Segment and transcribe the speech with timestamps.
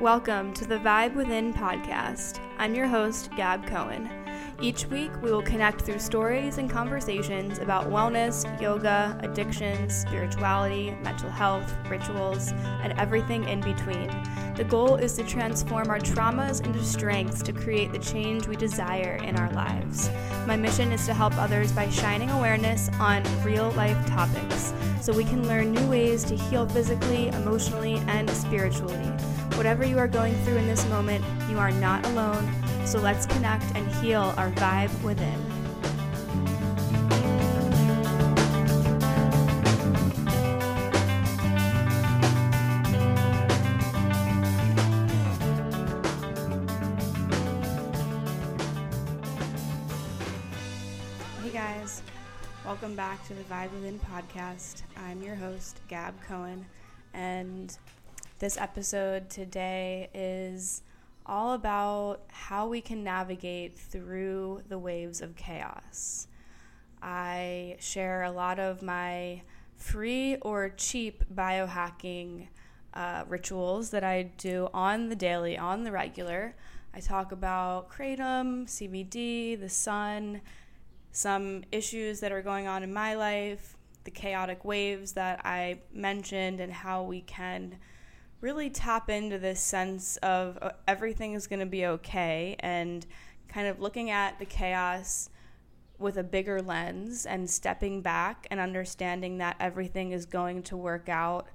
[0.00, 2.38] Welcome to the Vibe Within podcast.
[2.58, 4.10] I'm your host, Gab Cohen.
[4.60, 11.30] Each week, we will connect through stories and conversations about wellness, yoga, addictions, spirituality, mental
[11.30, 12.52] health, rituals,
[12.82, 14.10] and everything in between.
[14.54, 19.18] The goal is to transform our traumas into strengths to create the change we desire
[19.24, 20.10] in our lives.
[20.46, 25.24] My mission is to help others by shining awareness on real life topics so we
[25.24, 29.10] can learn new ways to heal physically, emotionally, and spiritually.
[29.56, 32.46] Whatever you are going through in this moment, you are not alone.
[32.84, 35.32] So let's connect and heal our vibe within.
[51.42, 52.02] Hey guys,
[52.66, 54.82] welcome back to the Vibe Within podcast.
[54.98, 56.66] I'm your host, Gab Cohen,
[57.14, 57.76] and
[58.38, 60.82] this episode today is
[61.24, 66.28] all about how we can navigate through the waves of chaos.
[67.02, 69.40] I share a lot of my
[69.76, 72.48] free or cheap biohacking
[72.92, 76.54] uh, rituals that I do on the daily, on the regular.
[76.92, 80.42] I talk about kratom, CBD, the sun,
[81.10, 86.60] some issues that are going on in my life, the chaotic waves that I mentioned,
[86.60, 87.76] and how we can
[88.40, 93.06] really tap into this sense of uh, everything is going to be okay and
[93.48, 95.30] kind of looking at the chaos
[95.98, 101.08] with a bigger lens and stepping back and understanding that everything is going to work
[101.08, 101.48] out.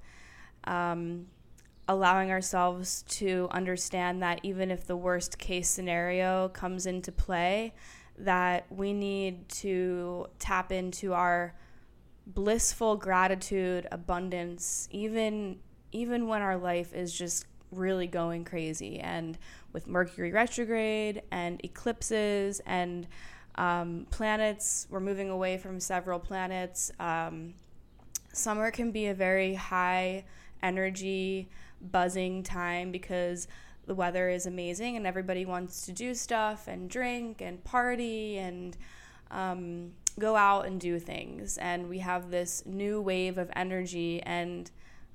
[0.64, 1.26] Um,
[1.88, 7.74] allowing ourselves to understand that even if the worst case scenario comes into play,
[8.16, 11.54] that we need to tap into our
[12.26, 15.58] blissful gratitude, abundance, even
[15.92, 19.38] even when our life is just really going crazy and
[19.72, 23.06] with Mercury retrograde and eclipses and
[23.56, 26.90] um, planets, we're moving away from several planets.
[26.98, 27.54] Um,
[28.32, 30.24] summer can be a very high
[30.62, 31.48] energy,
[31.80, 33.48] buzzing time because
[33.86, 38.76] the weather is amazing and everybody wants to do stuff and drink and party and
[39.30, 41.58] um, go out and do things.
[41.58, 44.70] And we have this new wave of energy and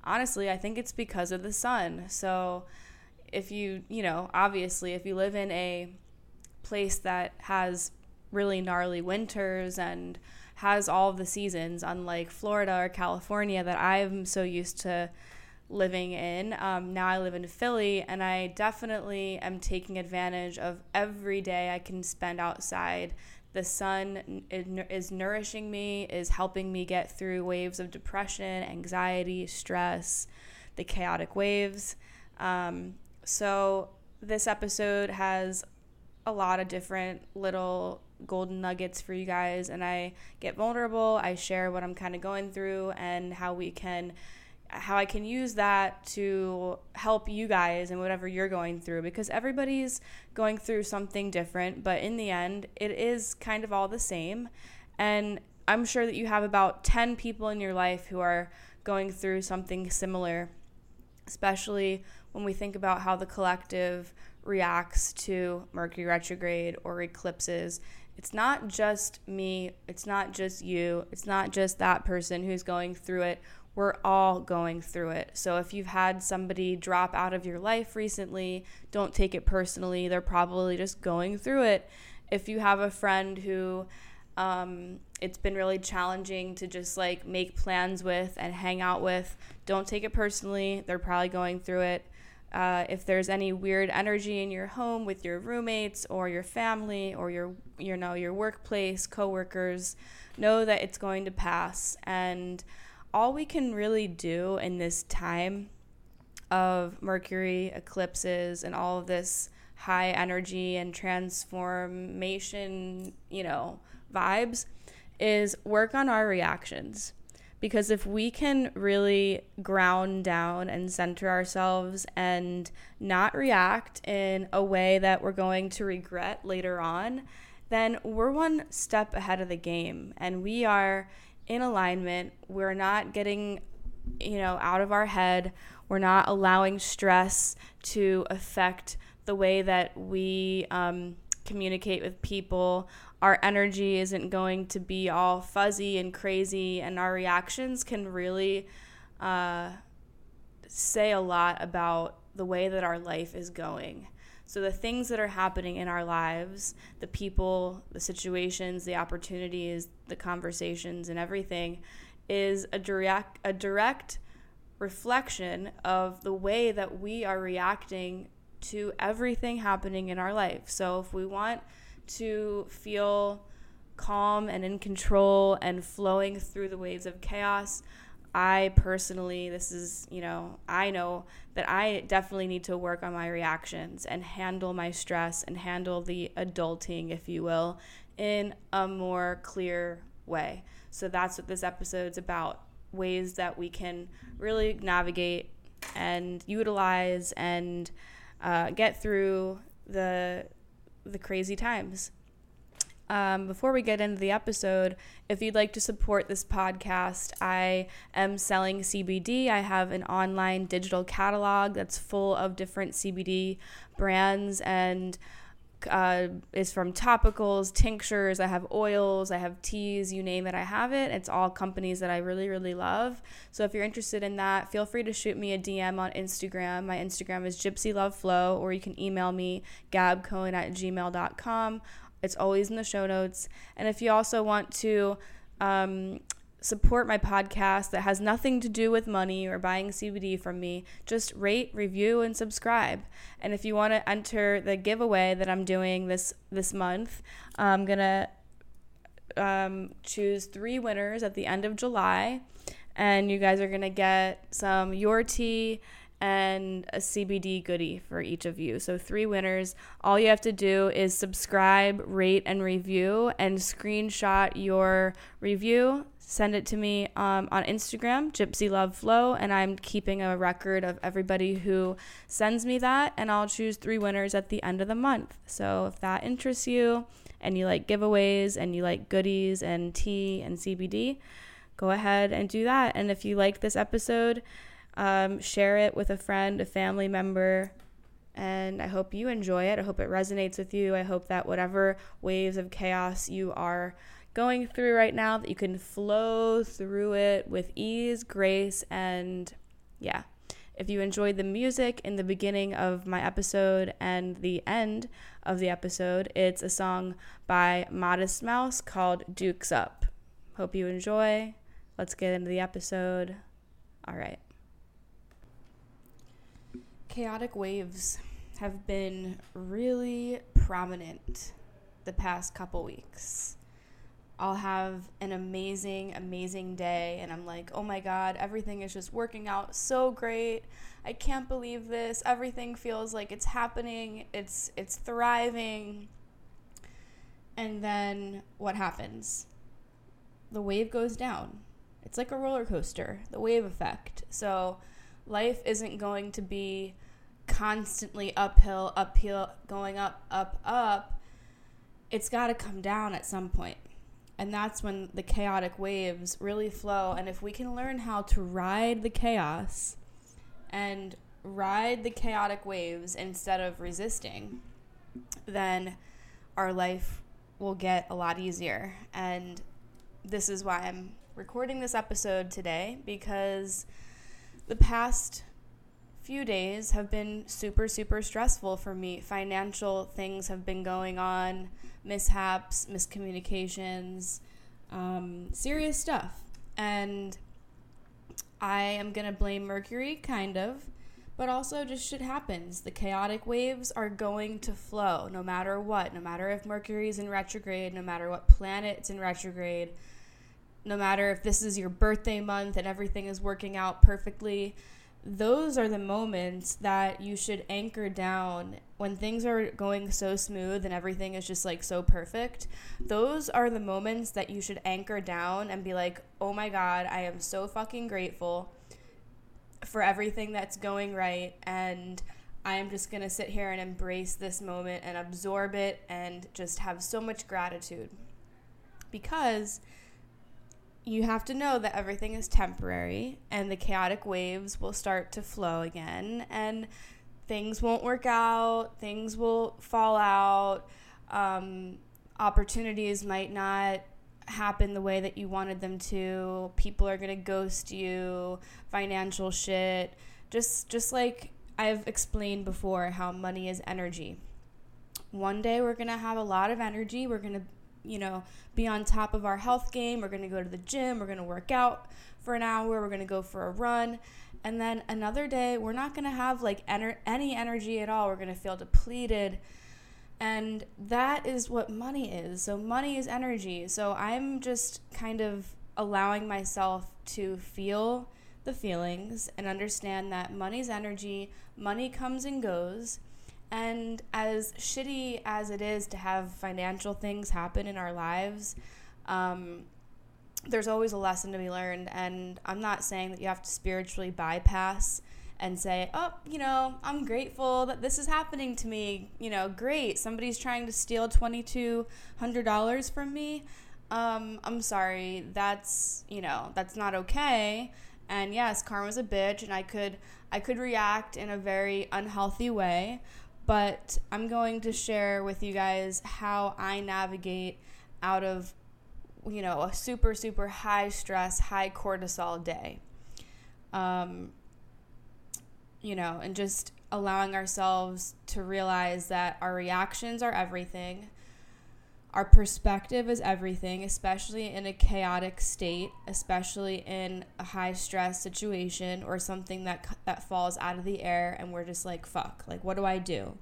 [0.08, 2.06] honestly, I think it's because of the sun.
[2.08, 2.64] So
[3.32, 5.90] if you, you know, obviously, if you live in a
[6.64, 7.92] place that has
[8.32, 10.18] really gnarly winters and
[10.56, 15.10] has all the seasons, unlike Florida or California that I'm so used to
[15.70, 16.56] living in.
[16.60, 21.74] Um, now I live in Philly, and I definitely am taking advantage of every day
[21.74, 23.14] I can spend outside
[23.58, 30.28] the sun is nourishing me, is helping me get through waves of depression, anxiety, stress,
[30.76, 31.96] the chaotic waves.
[32.40, 33.90] Um, so,
[34.22, 35.64] this episode has
[36.28, 41.20] a lot of different little golden nuggets for you guys, and I get vulnerable.
[41.24, 44.14] I share what I'm kind of going through and how we can
[44.70, 49.30] how I can use that to help you guys and whatever you're going through because
[49.30, 50.02] everybody's
[50.34, 54.50] going through something different, but in the end, it is kind of all the same.
[54.98, 58.52] And I'm sure that you have about 10 people in your life who are
[58.84, 60.50] going through something similar,
[61.28, 67.82] especially when we think about how the collective reacts to Mercury retrograde or eclipses.
[68.18, 72.96] It's not just me, it's not just you, it's not just that person who's going
[72.96, 73.42] through it
[73.78, 75.30] we're all going through it.
[75.36, 80.08] So if you've had somebody drop out of your life recently, don't take it personally.
[80.08, 81.88] They're probably just going through it.
[82.32, 83.86] If you have a friend who
[84.36, 89.38] um, it's been really challenging to just like make plans with and hang out with,
[89.68, 90.84] don't take it personally.
[90.88, 92.06] They're probably going through it.
[92.52, 97.14] Uh, if there's any weird energy in your home with your roommates or your family
[97.14, 99.96] or your you know your workplace coworkers,
[100.36, 102.64] know that it's going to pass and
[103.14, 105.70] all we can really do in this time
[106.52, 113.80] of Mercury eclipses and all of this high energy and transformation, you know,
[114.14, 114.66] vibes
[115.20, 117.14] is work on our reactions.
[117.60, 124.64] Because if we can really ground down and center ourselves and not react in a
[124.64, 127.24] way that we're going to regret later on,
[127.70, 131.10] then we're one step ahead of the game and we are
[131.48, 132.34] in alignment.
[132.48, 133.62] We're not getting,
[134.20, 135.54] you know, out of our head.
[135.90, 142.90] We're not allowing stress to affect the way that we um, communicate with people
[143.22, 148.68] our energy isn't going to be all fuzzy and crazy, and our reactions can really
[149.20, 149.72] uh,
[150.68, 154.08] say a lot about the way that our life is going.
[154.48, 159.90] So, the things that are happening in our lives, the people, the situations, the opportunities,
[160.08, 161.82] the conversations, and everything
[162.30, 164.20] is a direct, a direct
[164.80, 170.64] reflection of the way that we are reacting to everything happening in our life.
[170.66, 171.62] So, if we want
[172.08, 173.44] to feel
[173.98, 177.82] calm and in control and flowing through the waves of chaos.
[178.34, 183.14] I personally, this is, you know, I know that I definitely need to work on
[183.14, 187.80] my reactions and handle my stress and handle the adulting, if you will,
[188.18, 190.64] in a more clear way.
[190.92, 194.08] So that's what this episode's about ways that we can
[194.38, 195.50] really navigate
[195.96, 197.90] and utilize and
[198.42, 200.46] uh, get through the
[201.06, 202.12] the crazy times.
[203.10, 204.96] Um, before we get into the episode,
[205.30, 209.50] if you'd like to support this podcast, I am selling CBD.
[209.50, 213.58] I have an online digital catalog that's full of different CBD
[213.98, 215.18] brands and
[215.90, 218.40] uh, is from topicals, tinctures.
[218.40, 221.12] I have oils, I have teas, you name it, I have it.
[221.12, 223.22] It's all companies that I really, really love.
[223.52, 226.86] So if you're interested in that, feel free to shoot me a DM on Instagram.
[226.86, 229.62] My Instagram is Gypsy Love Flow, or you can email me
[229.92, 231.82] gabcohen at gmail.com.
[232.22, 233.50] It's always in the show notes.
[233.76, 235.18] And if you also want to
[235.62, 236.20] um,
[236.62, 240.84] support my podcast that has nothing to do with money or buying CBD from me,
[241.06, 243.02] just rate, review, and subscribe.
[243.40, 247.22] And if you want to enter the giveaway that I'm doing this this month,
[247.58, 248.30] I'm gonna
[249.36, 252.42] um, choose three winners at the end of July,
[252.96, 255.80] and you guys are gonna get some your tea
[256.20, 258.80] and a CBD goodie for each of you.
[258.80, 259.76] So, three winners.
[260.02, 266.06] All you have to do is subscribe, rate, and review, and screenshot your review.
[266.18, 270.84] Send it to me um, on Instagram, Gypsy Love Flow, and I'm keeping a record
[270.84, 271.96] of everybody who
[272.28, 275.38] sends me that, and I'll choose three winners at the end of the month.
[275.46, 277.06] So, if that interests you
[277.40, 281.18] and you like giveaways and you like goodies and tea and CBD,
[281.78, 282.94] go ahead and do that.
[282.96, 284.42] And if you like this episode,
[284.98, 287.72] um, share it with a friend, a family member,
[288.34, 289.80] and I hope you enjoy it.
[289.80, 290.96] I hope it resonates with you.
[290.96, 293.96] I hope that whatever waves of chaos you are
[294.34, 299.54] going through right now, that you can flow through it with ease, grace, and
[300.00, 300.24] yeah.
[300.76, 305.10] If you enjoyed the music in the beginning of my episode and the end
[305.42, 307.16] of the episode, it's a song
[307.48, 310.06] by Modest Mouse called Dukes Up.
[310.56, 311.56] Hope you enjoy.
[311.98, 313.38] Let's get into the episode.
[314.08, 314.40] All right
[317.18, 318.20] chaotic waves
[318.60, 321.54] have been really prominent
[322.06, 323.58] the past couple weeks.
[324.38, 329.14] I'll have an amazing, amazing day, and I'm like, oh my God, everything is just
[329.14, 330.66] working out so great.
[331.06, 332.22] I can't believe this.
[332.24, 334.26] Everything feels like it's happening.
[334.32, 336.10] It's it's thriving.
[337.58, 339.48] And then what happens?
[340.52, 341.62] The wave goes down.
[342.04, 344.22] It's like a roller coaster, the wave effect.
[344.30, 344.78] So
[345.26, 346.94] life isn't going to be
[347.48, 351.20] constantly uphill, uphill, going up, up, up,
[352.12, 353.78] it's got to come down at some point.
[354.38, 357.16] And that's when the chaotic waves really flow.
[357.18, 359.98] And if we can learn how to ride the chaos
[360.70, 364.62] and ride the chaotic waves instead of resisting,
[365.46, 365.98] then
[366.56, 367.22] our life
[367.60, 368.94] will get a lot easier.
[369.14, 369.62] And
[370.24, 373.86] this is why I'm recording this episode today because
[374.68, 375.44] the past
[376.28, 379.22] few days have been super, super stressful for me.
[379.22, 381.70] Financial things have been going on,
[382.04, 384.42] mishaps, miscommunications,
[384.92, 386.42] um, serious stuff.
[386.76, 387.38] And
[388.60, 390.84] I am going to blame Mercury, kind of,
[391.38, 392.82] but also just shit happens.
[392.82, 397.20] The chaotic waves are going to flow no matter what, no matter if Mercury is
[397.20, 399.92] in retrograde, no matter what planet's in retrograde,
[400.84, 404.76] no matter if this is your birthday month and everything is working out perfectly
[405.28, 410.86] those are the moments that you should anchor down when things are going so smooth
[410.86, 412.68] and everything is just like so perfect.
[413.00, 417.08] Those are the moments that you should anchor down and be like, oh my God,
[417.08, 418.74] I am so fucking grateful
[419.86, 421.56] for everything that's going right.
[421.64, 422.22] And
[422.64, 426.48] I am just going to sit here and embrace this moment and absorb it and
[426.54, 428.10] just have so much gratitude.
[429.12, 429.82] Because
[431.08, 435.42] you have to know that everything is temporary and the chaotic waves will start to
[435.42, 436.86] flow again and
[437.48, 440.90] things won't work out, things will fall out,
[441.32, 441.98] um,
[442.40, 444.02] opportunities might not
[444.48, 448.60] happen the way that you wanted them to, people are going to ghost you,
[448.92, 450.14] financial shit.
[450.50, 454.40] Just just like I've explained before how money is energy.
[455.32, 457.62] One day we're going to have a lot of energy, we're going to
[458.08, 458.44] you know,
[458.76, 460.22] be on top of our health game.
[460.22, 461.20] We're going to go to the gym.
[461.20, 463.02] We're going to work out for an hour.
[463.02, 464.20] We're going to go for a run.
[464.64, 468.28] And then another day, we're not going to have like ener- any energy at all.
[468.28, 469.60] We're going to feel depleted.
[470.40, 472.62] And that is what money is.
[472.62, 473.88] So, money is energy.
[473.88, 475.66] So, I'm just kind of
[475.98, 478.30] allowing myself to feel
[478.64, 483.20] the feelings and understand that money's energy, money comes and goes.
[483.72, 488.76] And as shitty as it is to have financial things happen in our lives,
[489.26, 489.84] um,
[490.68, 492.10] there's always a lesson to be learned.
[492.14, 495.22] And I'm not saying that you have to spiritually bypass
[495.60, 499.32] and say, oh, you know, I'm grateful that this is happening to me.
[499.40, 500.20] You know, great.
[500.20, 503.66] Somebody's trying to steal $2,200 from me.
[504.12, 505.46] Um, I'm sorry.
[505.54, 507.92] That's, you know, that's not okay.
[508.30, 510.18] And yes, karma's a bitch and I could
[510.52, 513.22] I could react in a very unhealthy way,
[513.68, 517.78] but I'm going to share with you guys how I navigate
[518.24, 518.74] out of
[519.48, 523.02] you know a super super high stress high cortisol day.
[523.94, 524.54] Um,
[526.02, 531.30] you know and just allowing ourselves to realize that our reactions are everything
[532.38, 539.24] our perspective is everything especially in a chaotic state especially in a high stress situation
[539.24, 542.84] or something that that falls out of the air and we're just like fuck like
[542.84, 543.58] what do i do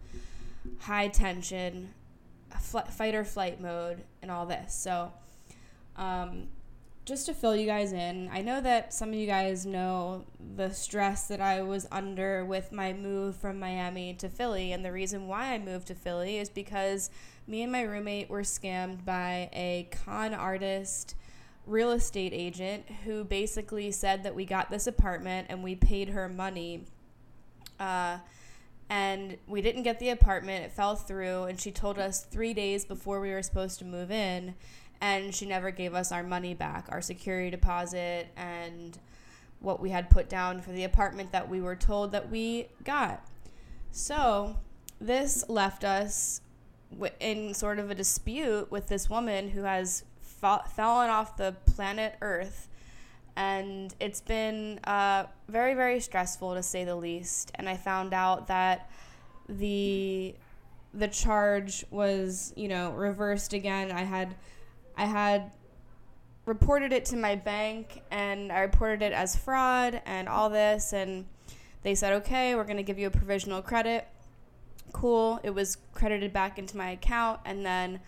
[0.80, 1.94] high tension
[2.60, 5.10] fl- fight or flight mode and all this so
[5.96, 6.50] um,
[7.06, 10.72] just to fill you guys in, I know that some of you guys know the
[10.72, 14.72] stress that I was under with my move from Miami to Philly.
[14.72, 17.12] And the reason why I moved to Philly is because
[17.48, 21.16] me and my roommate were scammed by a con artist
[21.66, 26.30] real estate agent who basically said that we got this apartment and we paid her
[26.30, 26.86] money.
[27.80, 28.18] Uh,
[28.90, 32.86] and we didn't get the apartment, it fell through, and she told us three days
[32.86, 34.54] before we were supposed to move in
[35.02, 38.98] and she never gave us our money back, our security deposit, and
[39.60, 43.26] what we had put down for the apartment that we were told that we got.
[43.92, 44.58] So,
[45.00, 46.42] this left us
[47.20, 52.16] in sort of a dispute with this woman who has fa- fallen off the planet
[52.22, 52.70] Earth.
[53.36, 57.52] And it's been uh, very, very stressful to say the least.
[57.56, 58.90] And I found out that
[59.50, 60.36] the
[60.94, 63.92] the charge was, you know, reversed again.
[63.92, 64.36] I had
[64.96, 65.52] I had
[66.46, 71.26] reported it to my bank and I reported it as fraud and all this and
[71.84, 74.08] they said, "Okay, we're going to give you a provisional credit."
[74.96, 75.42] Cool.
[75.44, 78.00] It was credited back into my account and then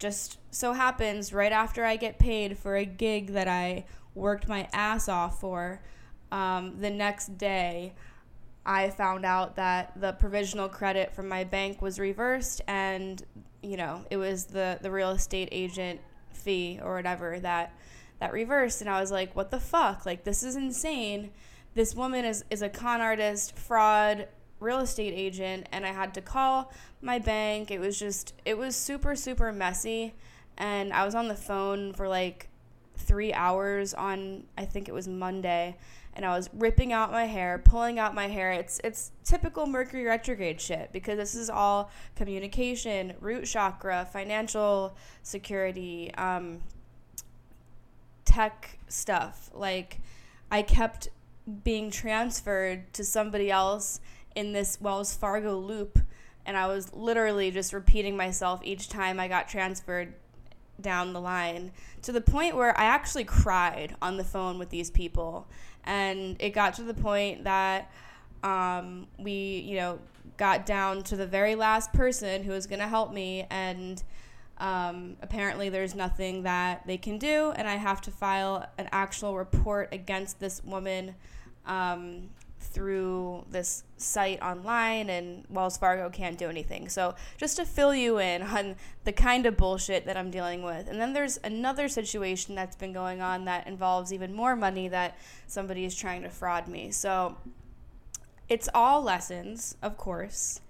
[0.00, 3.84] just so happens right after I get paid for a gig that I
[4.16, 5.80] worked my ass off for,
[6.32, 7.94] um, the next day
[8.66, 13.22] I found out that the provisional credit from my bank was reversed and
[13.62, 16.00] you know it was the the real estate agent
[16.32, 17.72] fee or whatever that
[18.18, 21.30] that reversed and I was like what the fuck like this is insane
[21.74, 24.26] this woman is is a con artist fraud
[24.62, 28.76] real estate agent and I had to call my bank it was just it was
[28.76, 30.14] super super messy
[30.56, 32.48] and I was on the phone for like
[32.96, 35.76] 3 hours on I think it was Monday
[36.14, 38.52] and I was ripping out my hair, pulling out my hair.
[38.52, 46.12] It's it's typical Mercury retrograde shit because this is all communication, root chakra, financial security,
[46.16, 46.60] um,
[48.24, 49.50] tech stuff.
[49.54, 50.00] Like
[50.50, 51.08] I kept
[51.64, 54.00] being transferred to somebody else
[54.34, 55.98] in this Wells Fargo loop
[56.44, 60.14] and I was literally just repeating myself each time I got transferred
[60.80, 61.70] down the line
[62.02, 65.46] to the point where I actually cried on the phone with these people.
[65.84, 67.92] And it got to the point that
[68.42, 69.98] um, we, you know,
[70.36, 74.02] got down to the very last person who was going to help me, and
[74.58, 79.36] um, apparently there's nothing that they can do, and I have to file an actual
[79.36, 81.14] report against this woman
[81.66, 82.30] um,
[82.62, 86.88] through this site online and Wells Fargo can't do anything.
[86.88, 90.88] So, just to fill you in on the kind of bullshit that I'm dealing with.
[90.88, 95.18] And then there's another situation that's been going on that involves even more money that
[95.46, 96.90] somebody is trying to fraud me.
[96.90, 97.36] So,
[98.48, 100.60] it's all lessons, of course.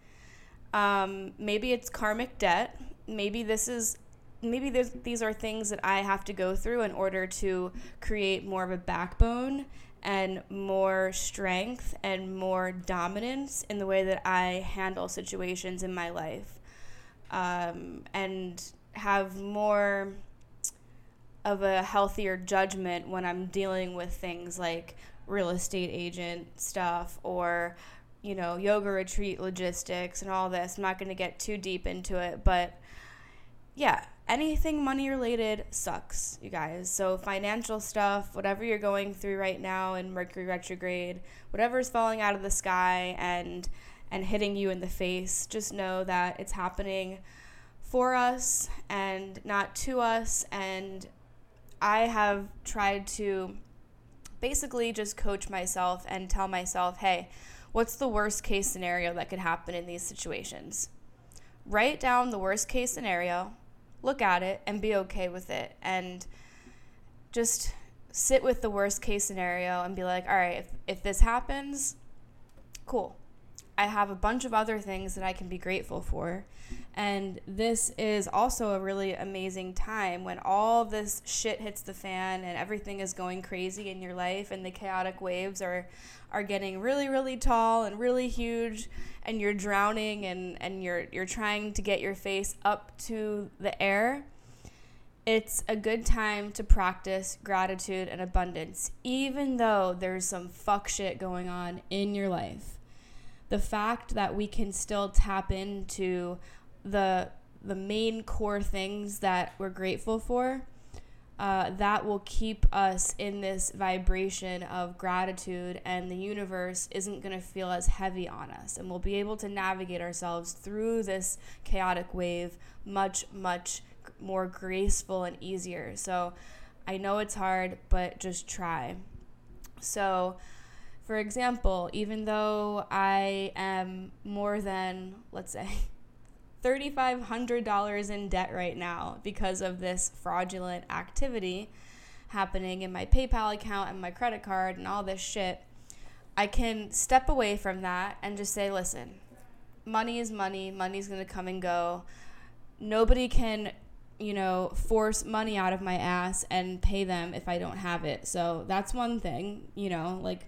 [0.73, 2.81] Um, maybe it's karmic debt.
[3.07, 3.99] Maybe this is
[4.43, 8.65] maybe these are things that I have to go through in order to create more
[8.65, 9.67] of a backbone
[10.03, 16.11] and more strength and more dominance in the way that I handle situations in my
[16.11, 16.59] life.
[17.31, 18.63] Um, and
[18.93, 20.13] have more
[21.45, 27.77] of a healthier judgment when I'm dealing with things like real estate agent stuff or
[28.23, 30.77] you know yoga retreat logistics and all this.
[30.77, 32.79] I'm not going to get too deep into it, but
[33.75, 36.91] yeah, anything money related sucks, you guys.
[36.91, 42.35] So, financial stuff, whatever you're going through right now in Mercury retrograde, whatever's falling out
[42.35, 43.69] of the sky and
[44.11, 47.19] and hitting you in the face, just know that it's happening
[47.81, 51.09] for us and not to us and
[51.81, 53.57] I have tried to
[54.41, 57.29] basically just coach myself and tell myself, "Hey,
[57.73, 60.91] what's the worst case scenario that could happen in these situations?"
[61.67, 63.55] Write down the worst case scenario
[64.03, 66.27] look at it and be okay with it and
[67.31, 67.75] just
[68.13, 71.97] sit with the worst case scenario and be like, all right, if, if this happens,
[72.85, 73.17] cool.
[73.83, 76.45] I have a bunch of other things that I can be grateful for.
[76.95, 82.45] And this is also a really amazing time when all this shit hits the fan
[82.45, 85.89] and everything is going crazy in your life and the chaotic waves are
[86.31, 88.89] are getting really really tall and really huge
[89.25, 93.83] and you're drowning and, and you're you're trying to get your face up to the
[93.83, 94.25] air,
[95.27, 101.19] it's a good time to practice gratitude and abundance, even though there's some fuck shit
[101.19, 102.79] going on in your life.
[103.53, 106.39] The fact that we can still tap into
[106.85, 107.29] the
[107.63, 110.63] the main core things that we're grateful for
[111.39, 117.35] uh, that will keep us in this vibration of gratitude, and the universe isn't going
[117.35, 118.77] to feel as heavy on us.
[118.77, 123.83] And we'll be able to navigate ourselves through this chaotic wave much, much
[124.21, 125.97] more graceful and easier.
[125.97, 126.33] So
[126.87, 128.97] I know it's hard, but just try.
[129.81, 130.37] So,
[131.05, 135.69] for example, even though I am more than, let's say,
[136.65, 141.71] $3,500 in debt right now because of this fraudulent activity
[142.29, 145.61] happening in my PayPal account and my credit card and all this shit.
[146.37, 149.17] I can step away from that and just say, listen,
[149.85, 152.05] money is money, money's gonna come and go.
[152.79, 153.73] Nobody can,
[154.19, 158.05] you know, force money out of my ass and pay them if I don't have
[158.05, 158.27] it.
[158.27, 160.47] So that's one thing, you know, like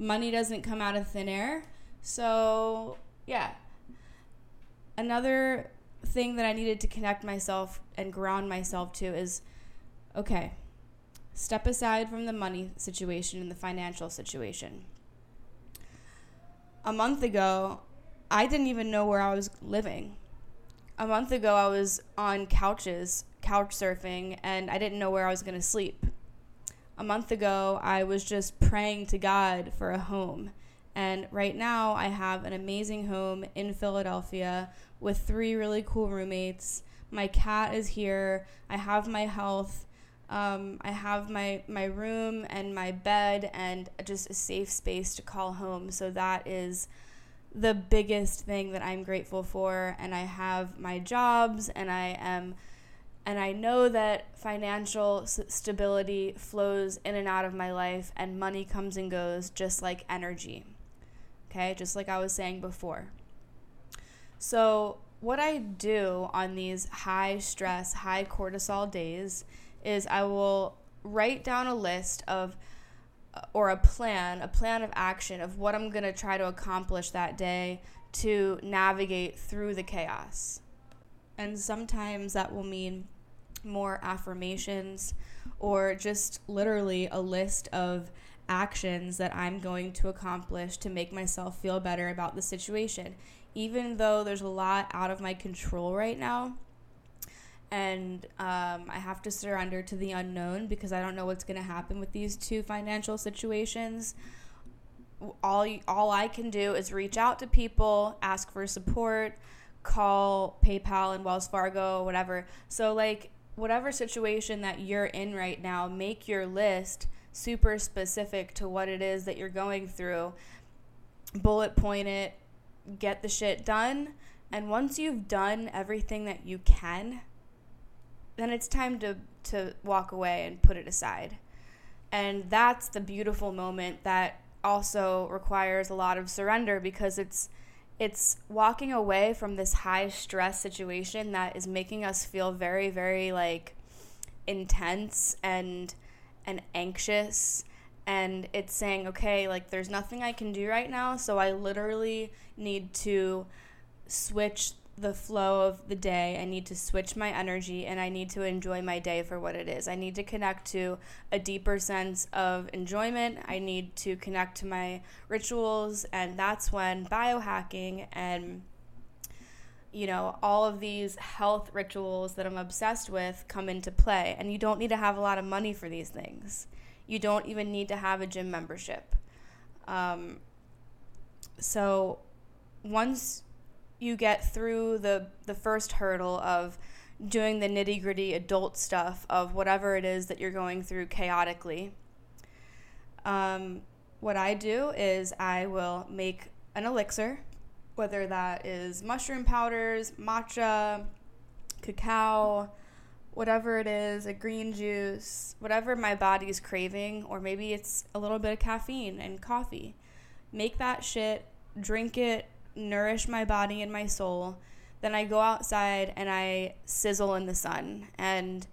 [0.00, 1.62] money doesn't come out of thin air.
[2.00, 3.50] So, yeah,
[4.96, 5.70] another
[6.06, 9.42] thing that I needed to connect myself and ground myself to is
[10.16, 10.54] okay,
[11.34, 14.84] step aside from the money situation and the financial situation.
[16.84, 17.80] A month ago,
[18.30, 20.16] I didn't even know where I was living.
[20.98, 25.30] A month ago, I was on couches, couch surfing, and I didn't know where I
[25.30, 26.06] was going to sleep.
[27.00, 30.50] A month ago, I was just praying to God for a home.
[30.94, 34.68] And right now, I have an amazing home in Philadelphia
[35.00, 36.82] with three really cool roommates.
[37.10, 38.46] My cat is here.
[38.68, 39.86] I have my health.
[40.28, 45.22] Um, I have my, my room and my bed and just a safe space to
[45.22, 45.90] call home.
[45.90, 46.86] So that is
[47.54, 49.96] the biggest thing that I'm grateful for.
[49.98, 52.56] And I have my jobs and I am
[53.30, 58.64] and I know that financial stability flows in and out of my life and money
[58.64, 60.64] comes and goes just like energy.
[61.48, 63.06] Okay, just like I was saying before.
[64.40, 69.44] So, what I do on these high stress, high cortisol days
[69.84, 72.56] is I will write down a list of
[73.32, 76.48] uh, or a plan, a plan of action of what I'm going to try to
[76.48, 80.62] accomplish that day to navigate through the chaos.
[81.38, 83.06] And sometimes that will mean
[83.64, 85.14] more affirmations
[85.58, 88.10] or just literally a list of
[88.48, 93.14] actions that I'm going to accomplish to make myself feel better about the situation
[93.54, 96.54] even though there's a lot out of my control right now
[97.70, 101.56] and um, I have to surrender to the unknown because I don't know what's going
[101.56, 104.14] to happen with these two financial situations.
[105.42, 109.38] All all I can do is reach out to people, ask for support,
[109.82, 112.46] call PayPal and Wells Fargo, whatever.
[112.68, 118.68] So like whatever situation that you're in right now, make your list super specific to
[118.68, 120.32] what it is that you're going through
[121.34, 122.34] bullet point it,
[122.98, 124.14] get the shit done.
[124.52, 127.20] And once you've done everything that you can,
[128.36, 131.36] then it's time to, to walk away and put it aside.
[132.10, 137.48] And that's the beautiful moment that also requires a lot of surrender because it's
[138.00, 143.30] it's walking away from this high stress situation that is making us feel very very
[143.30, 143.76] like
[144.46, 145.94] intense and
[146.46, 147.64] and anxious.
[148.06, 152.32] And it's saying okay like there's nothing I can do right now so I literally
[152.56, 153.46] need to
[154.08, 156.38] switch the flow of the day.
[156.40, 159.54] I need to switch my energy and I need to enjoy my day for what
[159.54, 159.88] it is.
[159.88, 160.98] I need to connect to
[161.32, 163.38] a deeper sense of enjoyment.
[163.46, 166.04] I need to connect to my rituals.
[166.12, 168.62] And that's when biohacking and
[169.92, 174.36] you know, all of these health rituals that I'm obsessed with come into play.
[174.38, 176.68] And you don't need to have a lot of money for these things.
[177.06, 179.16] You don't even need to have a gym membership.
[179.88, 180.38] Um,
[181.58, 182.20] so
[182.84, 183.42] once
[184.00, 186.78] you get through the the first hurdle of
[187.24, 191.92] doing the nitty gritty adult stuff of whatever it is that you're going through chaotically.
[193.24, 193.82] Um,
[194.20, 197.40] what I do is I will make an elixir,
[197.94, 201.04] whether that is mushroom powders, matcha,
[201.82, 202.70] cacao,
[203.32, 208.38] whatever it is, a green juice, whatever my body's craving, or maybe it's a little
[208.38, 209.94] bit of caffeine and coffee.
[210.52, 211.44] Make that shit,
[211.78, 214.58] drink it nourish my body and my soul.
[215.00, 218.08] Then I go outside and I sizzle in the sun.
[218.18, 218.66] And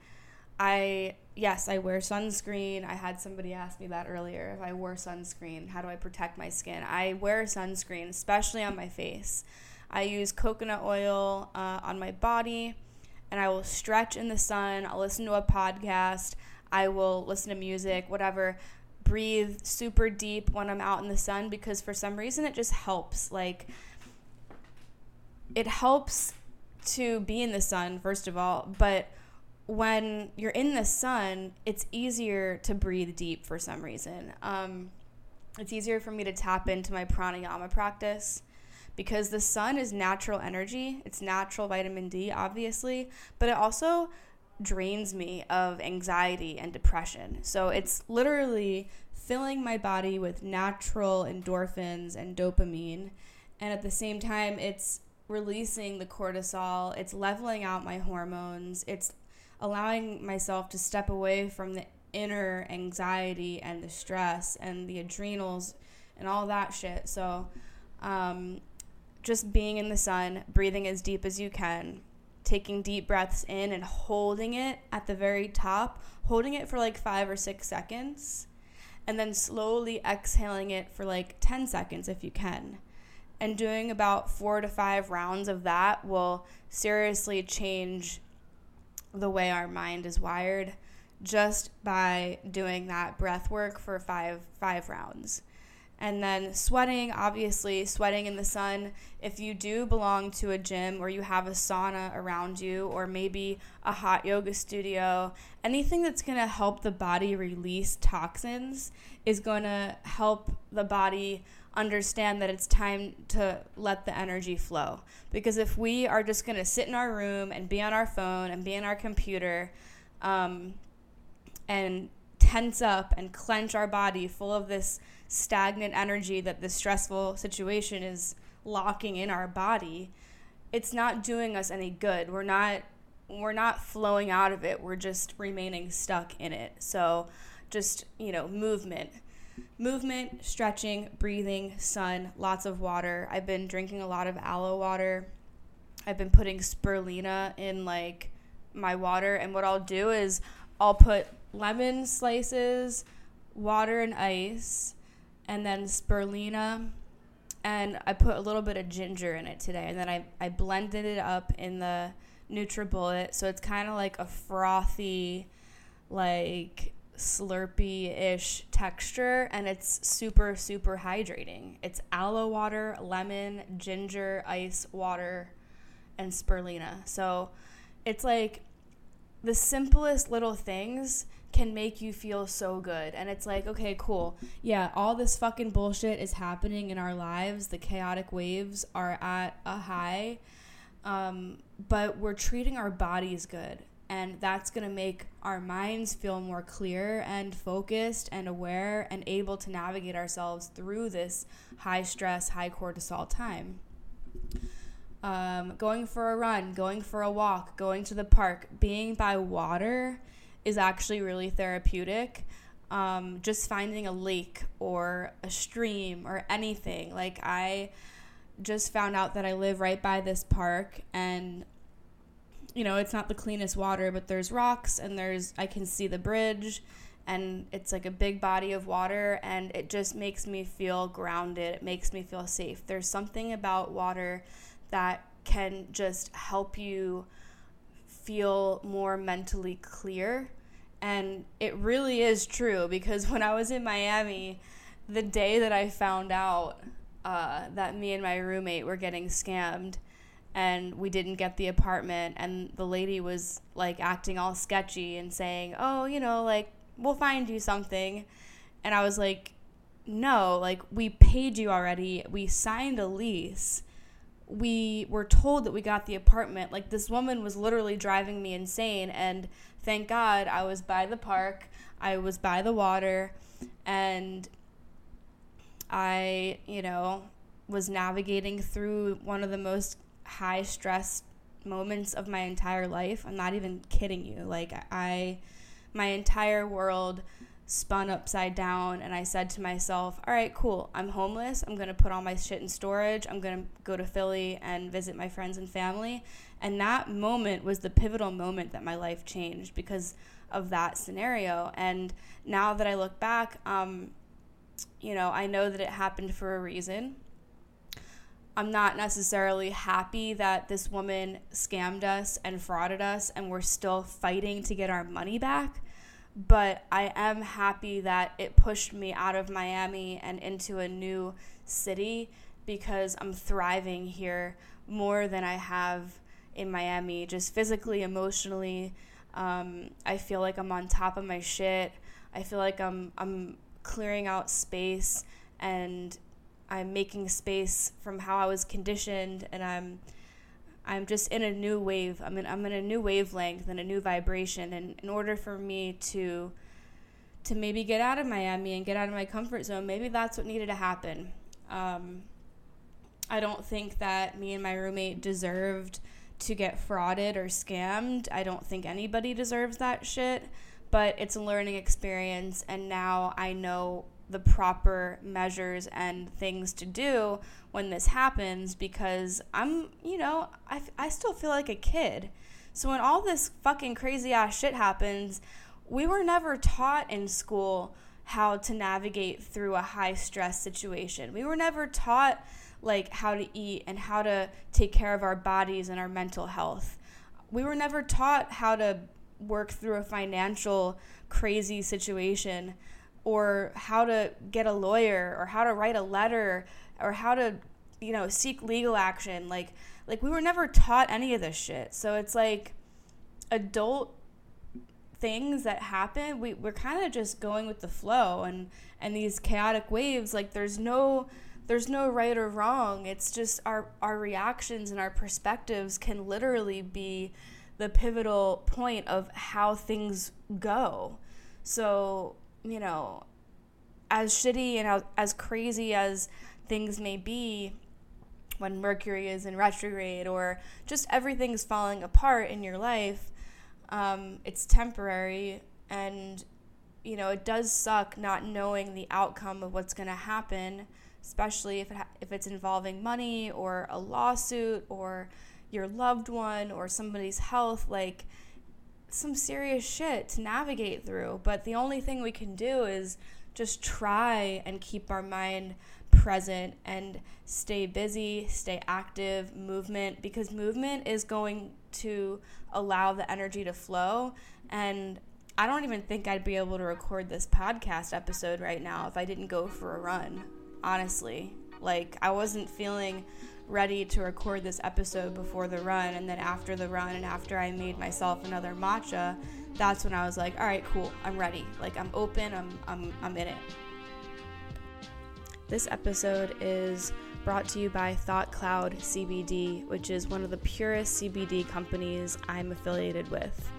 [0.60, 2.84] I, yes, I wear sunscreen.
[2.84, 4.56] I had somebody ask me that earlier.
[4.58, 6.84] If I wore sunscreen, how do I protect my skin?
[6.84, 9.44] I wear sunscreen, especially on my face.
[9.90, 12.76] I use coconut oil uh, on my body
[13.32, 14.86] and I will stretch in the sun.
[14.86, 16.36] I'll listen to a podcast.
[16.72, 18.58] I will listen to music, whatever
[19.08, 22.74] breathe super deep when I'm out in the sun because for some reason it just
[22.74, 23.32] helps.
[23.32, 23.68] Like,
[25.56, 26.34] it helps
[26.86, 29.08] to be in the sun, first of all, but
[29.66, 34.34] when you're in the sun, it's easier to breathe deep for some reason.
[34.42, 34.90] Um,
[35.60, 38.44] it's easier for me to tap into my pranayama practice
[38.96, 41.02] because the sun is natural energy.
[41.06, 44.10] It's natural vitamin D, obviously, but it also
[44.62, 47.40] drains me of anxiety and depression.
[47.44, 53.12] So it's literally filling my body with natural endorphins and dopamine.
[53.60, 59.14] And at the same time, it's releasing the cortisol, it's leveling out my hormones, it's
[59.60, 65.74] allowing myself to step away from the inner anxiety and the stress and the adrenals
[66.18, 67.10] and all that shit.
[67.10, 67.48] So,
[68.02, 68.62] um,
[69.24, 72.02] just being in the sun, breathing as deep as you can,
[72.44, 76.98] taking deep breaths in and holding it at the very top, holding it for like
[76.98, 78.48] five or six seconds,
[79.06, 82.78] and then slowly exhaling it for like 10 seconds if you can
[83.40, 88.22] and doing about four to five rounds of that will seriously change
[89.14, 90.74] the way our mind is wired
[91.24, 95.42] just by doing that breath work for five five rounds.
[96.00, 98.92] And then sweating obviously sweating in the sun.
[99.20, 103.08] If you do belong to a gym or you have a sauna around you or
[103.08, 108.92] maybe a hot yoga studio anything that's going to help the body release toxins
[109.26, 111.44] is going to help the body
[111.78, 115.02] understand that it's time to let the energy flow.
[115.32, 118.08] Because if we are just going to sit in our room and be on our
[118.08, 119.72] phone and be in our computer
[120.22, 120.74] um,
[121.68, 122.10] and
[122.40, 128.02] tense up and clench our body full of this stagnant energy that this stressful situation
[128.02, 128.36] is
[128.66, 130.10] locking in our body,
[130.74, 132.30] it's not doing us any good.
[132.30, 132.82] We're not
[133.30, 134.82] we're not flowing out of it.
[134.82, 136.72] We're just remaining stuck in it.
[136.80, 137.28] So
[137.70, 139.10] just, you know, movement
[139.78, 143.28] movement, stretching, breathing, sun, lots of water.
[143.32, 145.28] I've been drinking a lot of aloe water.
[146.06, 148.32] I've been putting spirulina in like
[148.74, 150.42] my water and what I'll do is
[150.80, 153.04] I'll put lemon slices,
[153.56, 154.96] water and ice,
[155.48, 156.90] and then spirulina
[157.64, 160.50] and I put a little bit of ginger in it today and then I, I
[160.50, 162.12] blended it up in the
[162.52, 165.48] NutriBullet so it's kind of like a frothy
[166.10, 171.78] like slurpy ish texture and it's super, super hydrating.
[171.82, 175.50] It's aloe water, lemon, ginger, ice, water,
[176.18, 177.08] and spirulina.
[177.08, 177.50] So
[178.06, 178.62] it's like
[179.44, 183.16] the simplest little things can make you feel so good.
[183.16, 184.38] And it's like, okay, cool.
[184.62, 187.68] Yeah, all this fucking bullshit is happening in our lives.
[187.68, 190.40] The chaotic waves are at a high.
[191.04, 196.40] Um, but we're treating our bodies good And that's going to make our minds feel
[196.40, 201.46] more clear and focused and aware and able to navigate ourselves through this
[201.78, 203.80] high stress, high cortisol time.
[205.24, 209.38] Um, going for a run, going for a walk, going to the park, being by
[209.38, 210.22] water
[210.64, 212.46] is actually really therapeutic.
[212.90, 217.14] Um, just finding a lake or a stream or anything.
[217.14, 217.90] Like, I
[218.62, 221.66] just found out that I live right by this park and
[222.78, 226.06] you know, it's not the cleanest water, but there's rocks and there's I can see
[226.06, 226.84] the bridge
[227.26, 231.74] and it's like a big body of water and it just makes me feel grounded.
[231.74, 232.86] It makes me feel safe.
[232.86, 234.44] There's something about water
[234.92, 237.26] that can just help you
[238.06, 240.52] feel more mentally clear.
[241.02, 244.60] And it really is true because when I was in Miami,
[245.10, 246.80] the day that I found out
[247.26, 249.96] uh, that me and my roommate were getting scammed,
[250.58, 255.32] and we didn't get the apartment and the lady was like acting all sketchy and
[255.32, 258.26] saying oh you know like we'll find you something.
[258.84, 259.54] And i was like
[260.08, 262.26] no like we paid you already.
[262.30, 263.84] We signed a lease.
[264.48, 266.72] We were told that we got the apartment.
[266.72, 269.48] Like this woman was literally driving me insane and
[269.84, 271.70] thank god i was by the park.
[272.02, 273.32] I was by the water
[273.86, 274.50] and
[275.92, 277.24] i you know
[277.68, 281.24] was navigating through one of the most high stress
[281.66, 283.26] moments of my entire life.
[283.28, 284.44] I'm not even kidding you.
[284.44, 285.40] Like I
[285.94, 287.22] my entire world
[287.66, 290.90] spun upside down and I said to myself, "All right, cool.
[290.94, 291.64] I'm homeless.
[291.68, 293.28] I'm going to put all my shit in storage.
[293.30, 296.24] I'm going to go to Philly and visit my friends and family."
[296.62, 300.16] And that moment was the pivotal moment that my life changed because
[300.52, 301.72] of that scenario.
[301.76, 302.14] And
[302.46, 304.12] now that I look back, um,
[305.02, 307.16] you know, I know that it happened for a reason.
[308.58, 314.02] I'm not necessarily happy that this woman scammed us and frauded us and we're still
[314.02, 315.80] fighting to get our money back.
[316.36, 321.36] But I am happy that it pushed me out of Miami and into a new
[321.66, 322.32] city
[322.66, 326.18] because I'm thriving here more than I have
[326.56, 328.96] in Miami, just physically, emotionally.
[329.36, 331.92] Um, I feel like I'm on top of my shit.
[332.34, 335.24] I feel like I'm I'm clearing out space
[335.60, 336.18] and
[336.70, 340.00] I'm making space from how I was conditioned and I'm
[340.86, 342.22] I'm just in a new wave.
[342.24, 345.58] I'm in I'm in a new wavelength and a new vibration and in order for
[345.58, 346.52] me to
[347.44, 350.38] to maybe get out of Miami and get out of my comfort zone, maybe that's
[350.38, 351.32] what needed to happen.
[351.70, 352.24] Um,
[353.30, 356.00] I don't think that me and my roommate deserved
[356.40, 358.28] to get frauded or scammed.
[358.32, 360.44] I don't think anybody deserves that shit,
[360.92, 366.86] but it's a learning experience and now I know the proper measures and things to
[366.86, 367.40] do
[367.72, 372.30] when this happens because I'm, you know, I, I still feel like a kid.
[372.74, 375.42] So when all this fucking crazy ass shit happens,
[375.90, 381.32] we were never taught in school how to navigate through a high stress situation.
[381.32, 382.46] We were never taught
[382.82, 386.48] like how to eat and how to take care of our bodies and our mental
[386.48, 386.98] health.
[387.50, 389.00] We were never taught how to
[389.40, 392.74] work through a financial crazy situation
[393.28, 396.66] or how to get a lawyer or how to write a letter
[397.02, 397.54] or how to
[398.00, 399.50] you know seek legal action.
[399.50, 399.74] Like
[400.08, 401.94] like we were never taught any of this shit.
[401.94, 402.72] So it's like
[403.52, 404.14] adult
[405.20, 408.70] things that happen we, we're kind of just going with the flow and
[409.02, 410.34] and these chaotic waves.
[410.34, 411.28] Like there's no
[411.68, 413.08] there's no right or wrong.
[413.08, 417.34] It's just our our reactions and our perspectives can literally be
[417.78, 421.18] the pivotal point of how things go.
[421.64, 422.38] So
[422.72, 423.24] you know,
[424.10, 426.30] as shitty and as crazy as
[426.68, 427.74] things may be
[428.58, 433.32] when Mercury is in retrograde or just everything's falling apart in your life,
[433.90, 436.44] um, it's temporary and
[437.04, 440.86] you know it does suck not knowing the outcome of what's going to happen
[441.24, 445.30] especially if, it ha- if it's involving money or a lawsuit or
[445.72, 448.26] your loved one or somebody's health like
[449.10, 451.42] some serious shit to navigate through.
[451.44, 453.18] But the only thing we can do is
[453.54, 455.76] just try and keep our mind
[456.12, 462.40] present and stay busy, stay active, movement, because movement is going to
[462.74, 464.34] allow the energy to flow.
[464.70, 465.20] And
[465.58, 469.18] I don't even think I'd be able to record this podcast episode right now if
[469.18, 470.44] I didn't go for a run,
[470.84, 471.54] honestly.
[471.82, 473.26] Like, I wasn't feeling
[473.68, 477.58] ready to record this episode before the run and then after the run and after
[477.58, 479.36] I made myself another matcha,
[479.76, 481.66] that's when I was like, all right, cool, I'm ready.
[481.80, 483.58] Like I'm open, I'm I'm I'm in it.
[485.68, 487.12] This episode is
[487.44, 492.38] brought to you by Thought Cloud CBD, which is one of the purest CBD companies
[492.48, 493.70] I'm affiliated with.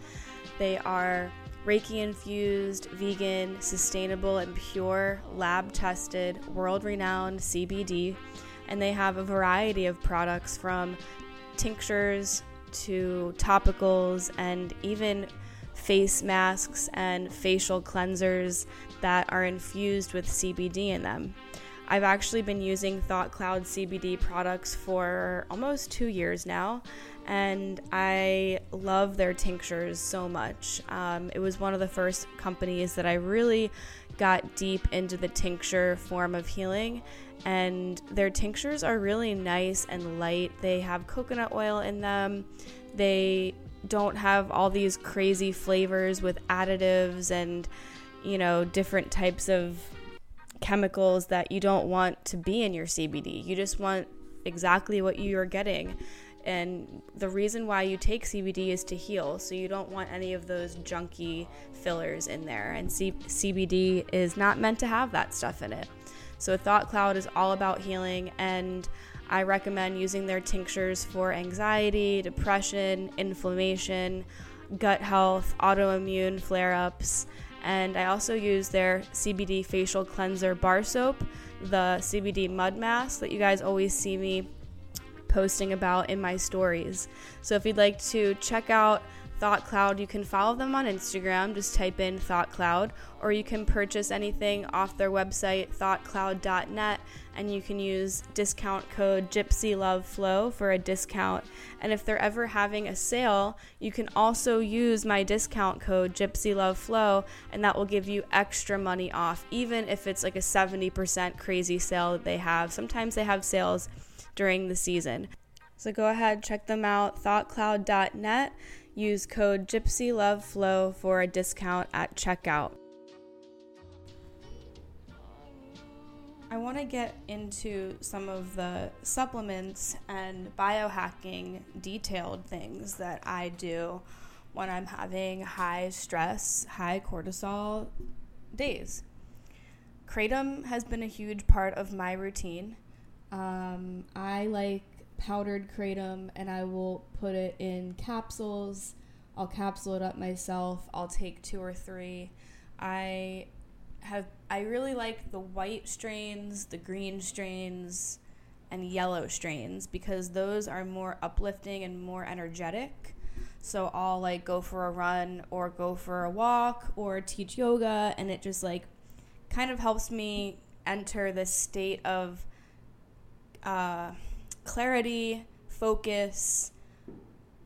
[0.58, 1.32] They are
[1.64, 8.16] Reiki infused, vegan, sustainable, and pure, lab tested, world renowned CBD.
[8.68, 10.96] And they have a variety of products from
[11.56, 15.26] tinctures to topicals and even
[15.74, 18.66] face masks and facial cleansers
[19.00, 21.34] that are infused with CBD in them.
[21.90, 26.82] I've actually been using Thought Cloud CBD products for almost two years now,
[27.26, 30.82] and I love their tinctures so much.
[30.90, 33.70] Um, it was one of the first companies that I really
[34.18, 37.02] got deep into the tincture form of healing,
[37.44, 40.52] and their tinctures are really nice and light.
[40.60, 42.44] They have coconut oil in them,
[42.94, 43.54] they
[43.86, 47.68] don't have all these crazy flavors with additives and
[48.24, 49.78] you know different types of
[50.60, 53.44] chemicals that you don't want to be in your CBD.
[53.44, 54.08] You just want
[54.44, 55.96] exactly what you are getting.
[56.44, 59.38] And the reason why you take CBD is to heal.
[59.38, 62.72] So you don't want any of those junky fillers in there.
[62.72, 65.88] And C- CBD is not meant to have that stuff in it.
[66.38, 68.30] So Thought Cloud is all about healing.
[68.38, 68.88] And
[69.28, 74.24] I recommend using their tinctures for anxiety, depression, inflammation,
[74.78, 77.26] gut health, autoimmune flare ups.
[77.62, 81.22] And I also use their CBD facial cleanser bar soap,
[81.60, 84.48] the CBD mud mask that you guys always see me
[85.28, 87.08] posting about in my stories.
[87.42, 89.02] So if you'd like to check out
[89.38, 91.54] Thought Cloud, you can follow them on Instagram.
[91.54, 97.00] Just type in Thought Cloud, or you can purchase anything off their website, thoughtcloud.net,
[97.36, 101.44] and you can use discount code Gypsy Love Flow for a discount.
[101.80, 106.56] And if they're ever having a sale, you can also use my discount code Gypsy
[106.56, 110.40] Love Flow, and that will give you extra money off, even if it's like a
[110.40, 112.72] 70% crazy sale that they have.
[112.72, 113.88] Sometimes they have sales
[114.34, 115.28] during the season.
[115.76, 118.52] So go ahead, check them out, thoughtcloud.net.
[118.98, 122.72] Use code Gypsy Love Flow for a discount at checkout.
[126.50, 133.50] I want to get into some of the supplements and biohacking detailed things that I
[133.50, 134.02] do
[134.52, 137.86] when I'm having high stress, high cortisol
[138.56, 139.04] days.
[140.08, 142.74] Kratom has been a huge part of my routine.
[143.30, 144.82] Um, I like
[145.18, 148.94] powdered kratom and I will put it in capsules.
[149.36, 150.88] I'll capsule it up myself.
[150.94, 152.30] I'll take two or three.
[152.78, 153.48] I
[154.00, 158.20] have I really like the white strains, the green strains,
[158.70, 163.14] and yellow strains because those are more uplifting and more energetic.
[163.60, 168.14] So I'll like go for a run or go for a walk or teach yoga
[168.16, 168.84] and it just like
[169.50, 172.44] kind of helps me enter this state of
[173.62, 174.12] uh,
[174.68, 176.72] clarity, focus,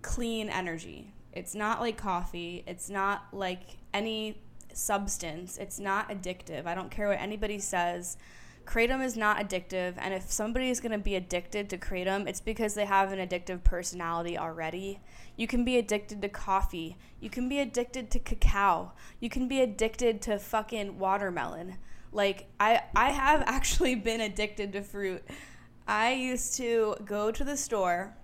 [0.03, 1.13] clean energy.
[1.33, 2.63] It's not like coffee.
[2.65, 4.41] It's not like any
[4.73, 5.59] substance.
[5.59, 6.65] It's not addictive.
[6.65, 8.17] I don't care what anybody says.
[8.65, 12.41] Kratom is not addictive, and if somebody is going to be addicted to Kratom, it's
[12.41, 15.01] because they have an addictive personality already.
[15.37, 16.97] You can be addicted to coffee.
[17.19, 18.93] You can be addicted to cacao.
[19.19, 21.79] You can be addicted to fucking watermelon.
[22.13, 25.25] Like I I have actually been addicted to fruit.
[25.87, 28.15] I used to go to the store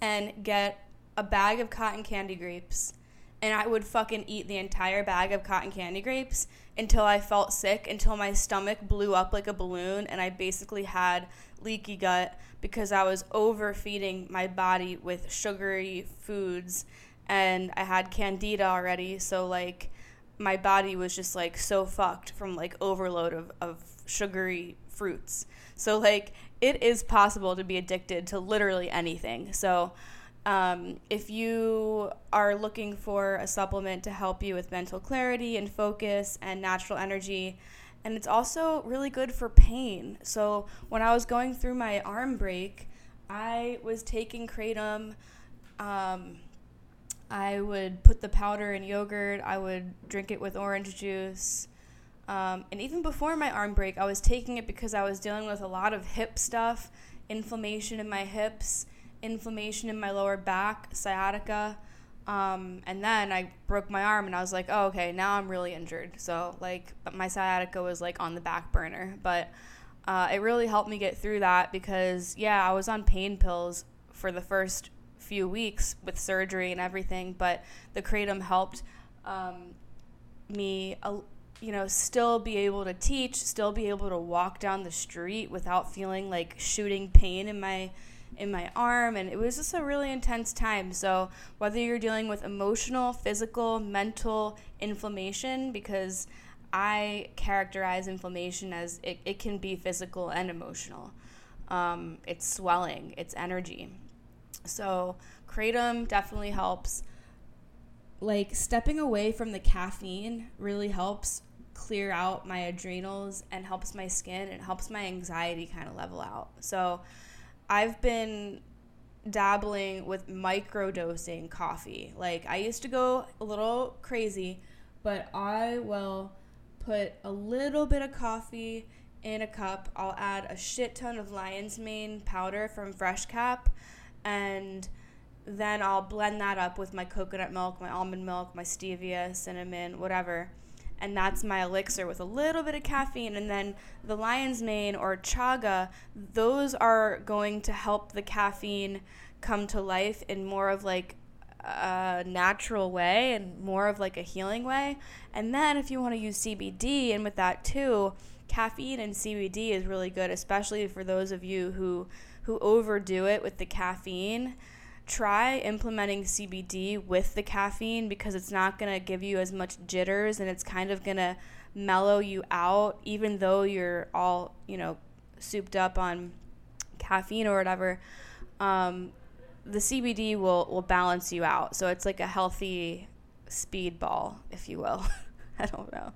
[0.00, 2.94] and get a bag of cotton candy grapes
[3.42, 6.46] and I would fucking eat the entire bag of cotton candy grapes
[6.78, 10.84] until I felt sick, until my stomach blew up like a balloon, and I basically
[10.84, 11.26] had
[11.60, 16.86] leaky gut because I was overfeeding my body with sugary foods,
[17.26, 19.90] and I had candida already, so like
[20.38, 25.46] my body was just like so fucked from like overload of, of sugary fruits.
[25.74, 26.32] So like
[26.62, 29.52] it is possible to be addicted to literally anything.
[29.52, 29.92] So
[30.46, 35.68] um, if you are looking for a supplement to help you with mental clarity and
[35.68, 37.58] focus and natural energy,
[38.04, 40.18] and it's also really good for pain.
[40.22, 42.88] So when I was going through my arm break,
[43.28, 45.14] I was taking kratom.
[45.80, 46.36] Um,
[47.28, 49.40] I would put the powder in yogurt.
[49.44, 51.66] I would drink it with orange juice.
[52.28, 55.46] Um, and even before my arm break, I was taking it because I was dealing
[55.46, 56.90] with a lot of hip stuff,
[57.28, 58.86] inflammation in my hips
[59.22, 61.78] inflammation in my lower back, sciatica.
[62.26, 65.48] Um, and then I broke my arm and I was like, oh, okay, now I'm
[65.48, 66.12] really injured.
[66.16, 69.16] So, like, my sciatica was like on the back burner.
[69.22, 69.50] But
[70.06, 73.84] uh, it really helped me get through that because, yeah, I was on pain pills
[74.12, 77.34] for the first few weeks with surgery and everything.
[77.36, 77.64] But
[77.94, 78.82] the Kratom helped
[79.24, 79.74] um,
[80.48, 80.96] me
[81.62, 85.48] you know, still be able to teach, still be able to walk down the street
[85.48, 87.90] without feeling like shooting pain in my
[88.36, 90.92] in my arm and it was just a really intense time.
[90.92, 96.26] So, whether you're dealing with emotional, physical, mental inflammation because
[96.72, 101.12] I characterize inflammation as it, it can be physical and emotional.
[101.68, 103.88] Um, it's swelling, it's energy.
[104.64, 107.04] So, Kratom definitely helps.
[108.20, 111.42] Like, stepping away from the caffeine really helps
[111.86, 116.20] clear out my adrenals and helps my skin and helps my anxiety kind of level
[116.20, 116.50] out.
[116.60, 117.00] So,
[117.68, 118.60] I've been
[119.28, 122.12] dabbling with micro dosing coffee.
[122.16, 124.60] Like, I used to go a little crazy,
[125.02, 126.32] but I will
[126.80, 128.86] put a little bit of coffee
[129.22, 129.88] in a cup.
[129.96, 133.68] I'll add a shit ton of lion's mane powder from Fresh Cap
[134.24, 134.88] and
[135.44, 139.98] then I'll blend that up with my coconut milk, my almond milk, my stevia, cinnamon,
[139.98, 140.50] whatever.
[141.02, 143.36] And that's my elixir with a little bit of caffeine.
[143.36, 143.74] And then
[144.04, 149.00] the lion's mane or chaga, those are going to help the caffeine
[149.40, 151.16] come to life in more of like
[151.64, 154.96] a natural way and more of like a healing way.
[155.34, 158.12] And then if you want to use CBD, and with that too,
[158.48, 162.06] caffeine and CBD is really good, especially for those of you who
[162.42, 164.54] who overdo it with the caffeine.
[165.06, 169.76] Try implementing CBD with the caffeine because it's not going to give you as much
[169.86, 171.36] jitters and it's kind of going to
[171.74, 174.96] mellow you out even though you're all, you know,
[175.38, 176.32] souped up on
[176.98, 178.00] caffeine or whatever.
[178.60, 179.12] Um,
[179.64, 181.76] the CBD will will balance you out.
[181.76, 183.08] So it's like a healthy
[183.48, 185.04] speedball, if you will.
[185.58, 186.12] I don't know.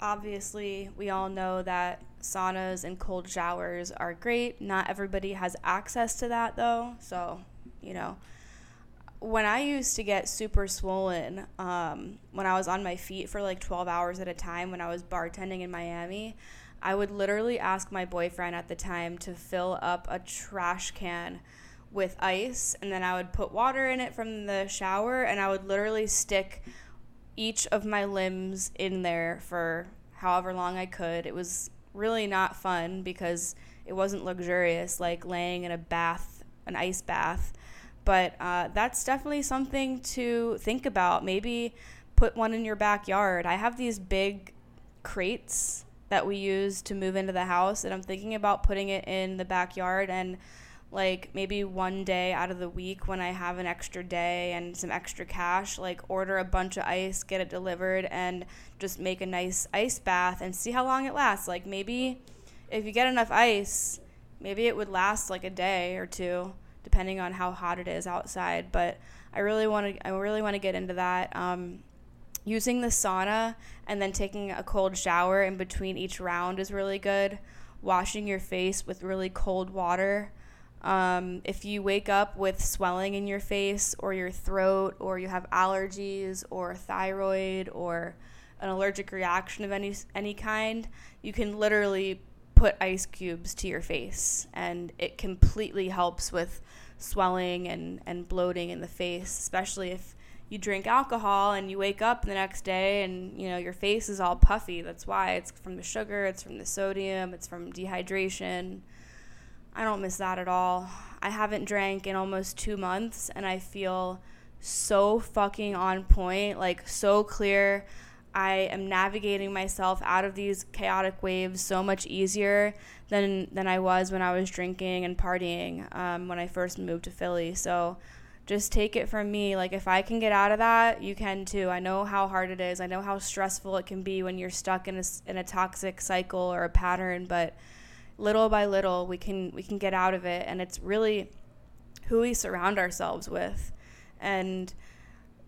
[0.00, 4.60] Obviously, we all know that saunas and cold showers are great.
[4.60, 6.94] Not everybody has access to that though.
[7.00, 7.40] So,
[7.82, 8.16] you know,
[9.20, 13.40] when I used to get super swollen, um, when I was on my feet for
[13.40, 16.36] like 12 hours at a time when I was bartending in Miami,
[16.82, 21.40] I would literally ask my boyfriend at the time to fill up a trash can
[21.92, 25.48] with ice and then I would put water in it from the shower and I
[25.48, 26.62] would literally stick
[27.36, 31.26] each of my limbs in there for however long I could.
[31.26, 33.54] It was really not fun because
[33.86, 37.52] it wasn't luxurious like laying in a bath, an ice bath.
[38.04, 41.24] But uh, that's definitely something to think about.
[41.24, 41.74] Maybe
[42.16, 43.46] put one in your backyard.
[43.46, 44.52] I have these big
[45.02, 49.06] crates that we use to move into the house, and I'm thinking about putting it
[49.08, 50.36] in the backyard and
[50.92, 54.76] like maybe one day out of the week when I have an extra day and
[54.76, 58.44] some extra cash, like order a bunch of ice, get it delivered, and
[58.78, 61.48] just make a nice ice bath and see how long it lasts.
[61.48, 62.20] Like maybe
[62.70, 64.00] if you get enough ice,
[64.38, 66.52] maybe it would last like a day or two,
[66.84, 68.72] depending on how hot it is outside.
[68.72, 68.98] But
[69.32, 71.34] I really want to, I really want to get into that.
[71.36, 71.80] Um,
[72.44, 73.54] using the sauna
[73.86, 77.38] and then taking a cold shower in between each round is really good.
[77.80, 80.32] Washing your face with really cold water
[80.82, 85.28] um, if you wake up with swelling in your face or your throat, or you
[85.28, 88.16] have allergies or thyroid or
[88.60, 90.88] an allergic reaction of any any kind,
[91.22, 92.20] you can literally
[92.62, 96.60] put ice cubes to your face, and it completely helps with
[96.96, 100.14] swelling and, and bloating in the face, especially if
[100.48, 104.08] you drink alcohol and you wake up the next day and you know your face
[104.08, 104.80] is all puffy.
[104.80, 108.82] That's why it's from the sugar, it's from the sodium, it's from dehydration.
[109.74, 110.88] I don't miss that at all.
[111.20, 114.20] I haven't drank in almost two months and I feel
[114.60, 117.86] so fucking on point, like so clear.
[118.34, 122.74] I am navigating myself out of these chaotic waves so much easier
[123.08, 127.04] than than I was when I was drinking and partying um, when I first moved
[127.04, 127.54] to Philly.
[127.54, 127.98] So
[128.46, 129.54] just take it from me.
[129.56, 131.68] Like if I can get out of that, you can too.
[131.68, 132.80] I know how hard it is.
[132.80, 136.00] I know how stressful it can be when you're stuck in a in a toxic
[136.00, 137.54] cycle or a pattern, but
[138.18, 141.28] little by little we can we can get out of it and it's really
[142.06, 143.72] who we surround ourselves with
[144.20, 144.74] and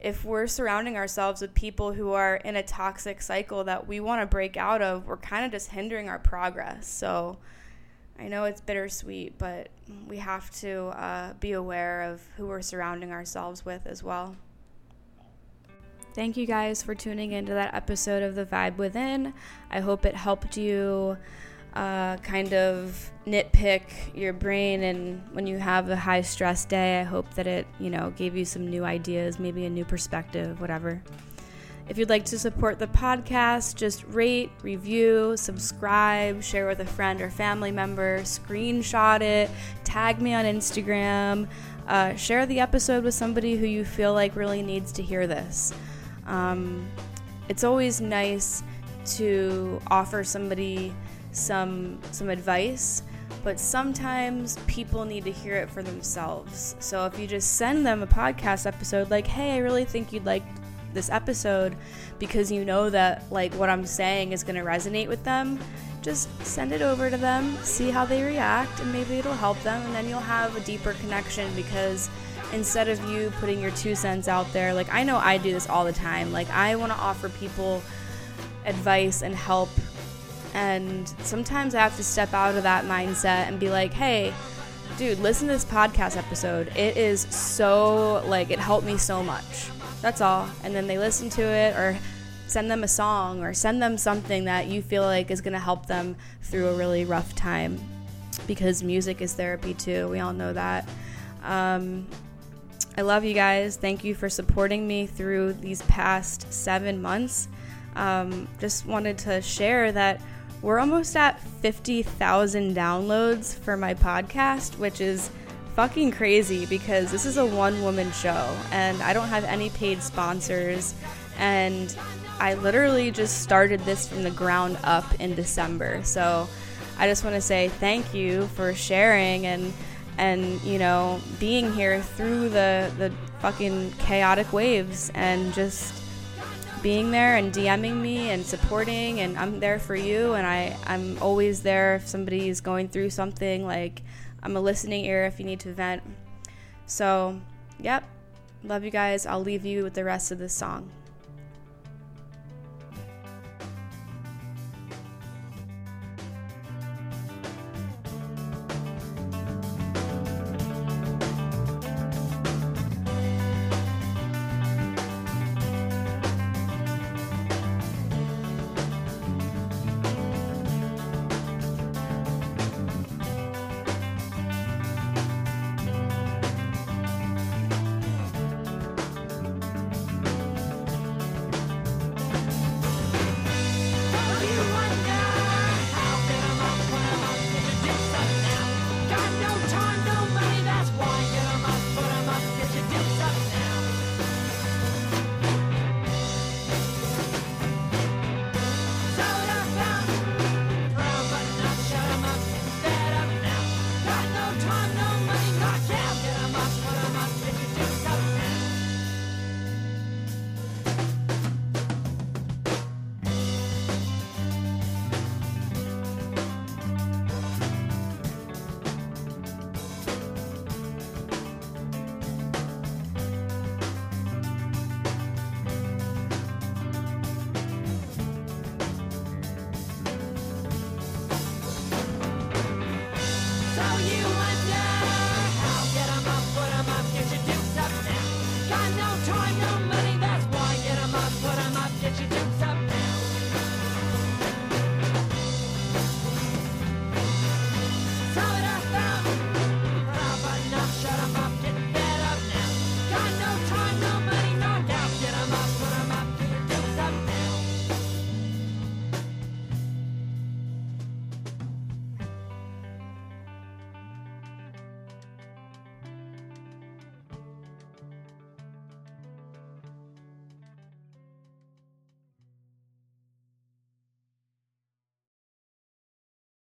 [0.04, 4.20] if we're surrounding ourselves with people who are in a toxic cycle that we want
[4.20, 7.38] to break out of we're kind of just hindering our progress so
[8.18, 9.68] i know it's bittersweet but
[10.06, 14.36] we have to uh, be aware of who we're surrounding ourselves with as well
[16.14, 19.34] Thank you guys for tuning into that episode of The Vibe Within.
[19.68, 21.18] I hope it helped you
[21.74, 23.82] uh, kind of nitpick
[24.14, 24.82] your brain.
[24.82, 28.36] And when you have a high stress day i hope that it you know gave
[28.36, 31.02] you some new ideas maybe a new perspective whatever.
[31.86, 37.20] If you'd like to support the podcast just rate review subscribe share with a friend
[37.20, 39.50] or family member screenshot it
[39.84, 41.46] tag me on instagram
[41.86, 45.72] uh, share the episode with somebody who you feel like really needs to hear this.
[46.26, 46.88] Um,
[47.48, 48.62] it's always nice
[49.16, 50.94] to offer somebody
[51.34, 53.02] some some advice
[53.42, 56.76] but sometimes people need to hear it for themselves.
[56.78, 60.24] So if you just send them a podcast episode like, "Hey, I really think you'd
[60.24, 60.42] like
[60.94, 61.76] this episode
[62.18, 65.58] because you know that like what I'm saying is going to resonate with them,
[66.00, 69.82] just send it over to them, see how they react, and maybe it'll help them
[69.82, 72.08] and then you'll have a deeper connection because
[72.52, 75.68] instead of you putting your two cents out there, like I know I do this
[75.68, 76.32] all the time.
[76.32, 77.82] Like I want to offer people
[78.64, 79.68] advice and help
[80.54, 84.32] and sometimes I have to step out of that mindset and be like, hey,
[84.96, 86.68] dude, listen to this podcast episode.
[86.76, 89.68] It is so, like, it helped me so much.
[90.00, 90.48] That's all.
[90.62, 91.98] And then they listen to it or
[92.46, 95.58] send them a song or send them something that you feel like is going to
[95.58, 97.80] help them through a really rough time
[98.46, 100.08] because music is therapy too.
[100.08, 100.88] We all know that.
[101.42, 102.06] Um,
[102.96, 103.76] I love you guys.
[103.76, 107.48] Thank you for supporting me through these past seven months.
[107.96, 110.20] Um, just wanted to share that
[110.64, 115.30] we're almost at 50,000 downloads for my podcast, which is
[115.76, 120.02] fucking crazy because this is a one woman show and I don't have any paid
[120.02, 120.94] sponsors.
[121.36, 121.94] And
[122.40, 126.02] I literally just started this from the ground up in December.
[126.02, 126.48] So
[126.96, 129.70] I just want to say thank you for sharing and
[130.16, 136.03] and you know being here through the the fucking chaotic waves and just
[136.84, 141.16] being there and DMing me and supporting and I'm there for you and I, I'm
[141.22, 144.02] always there if somebody's going through something like
[144.42, 146.02] I'm a listening ear if you need to vent.
[146.84, 147.40] So,
[147.80, 148.04] yep.
[148.64, 149.24] Love you guys.
[149.24, 150.90] I'll leave you with the rest of this song.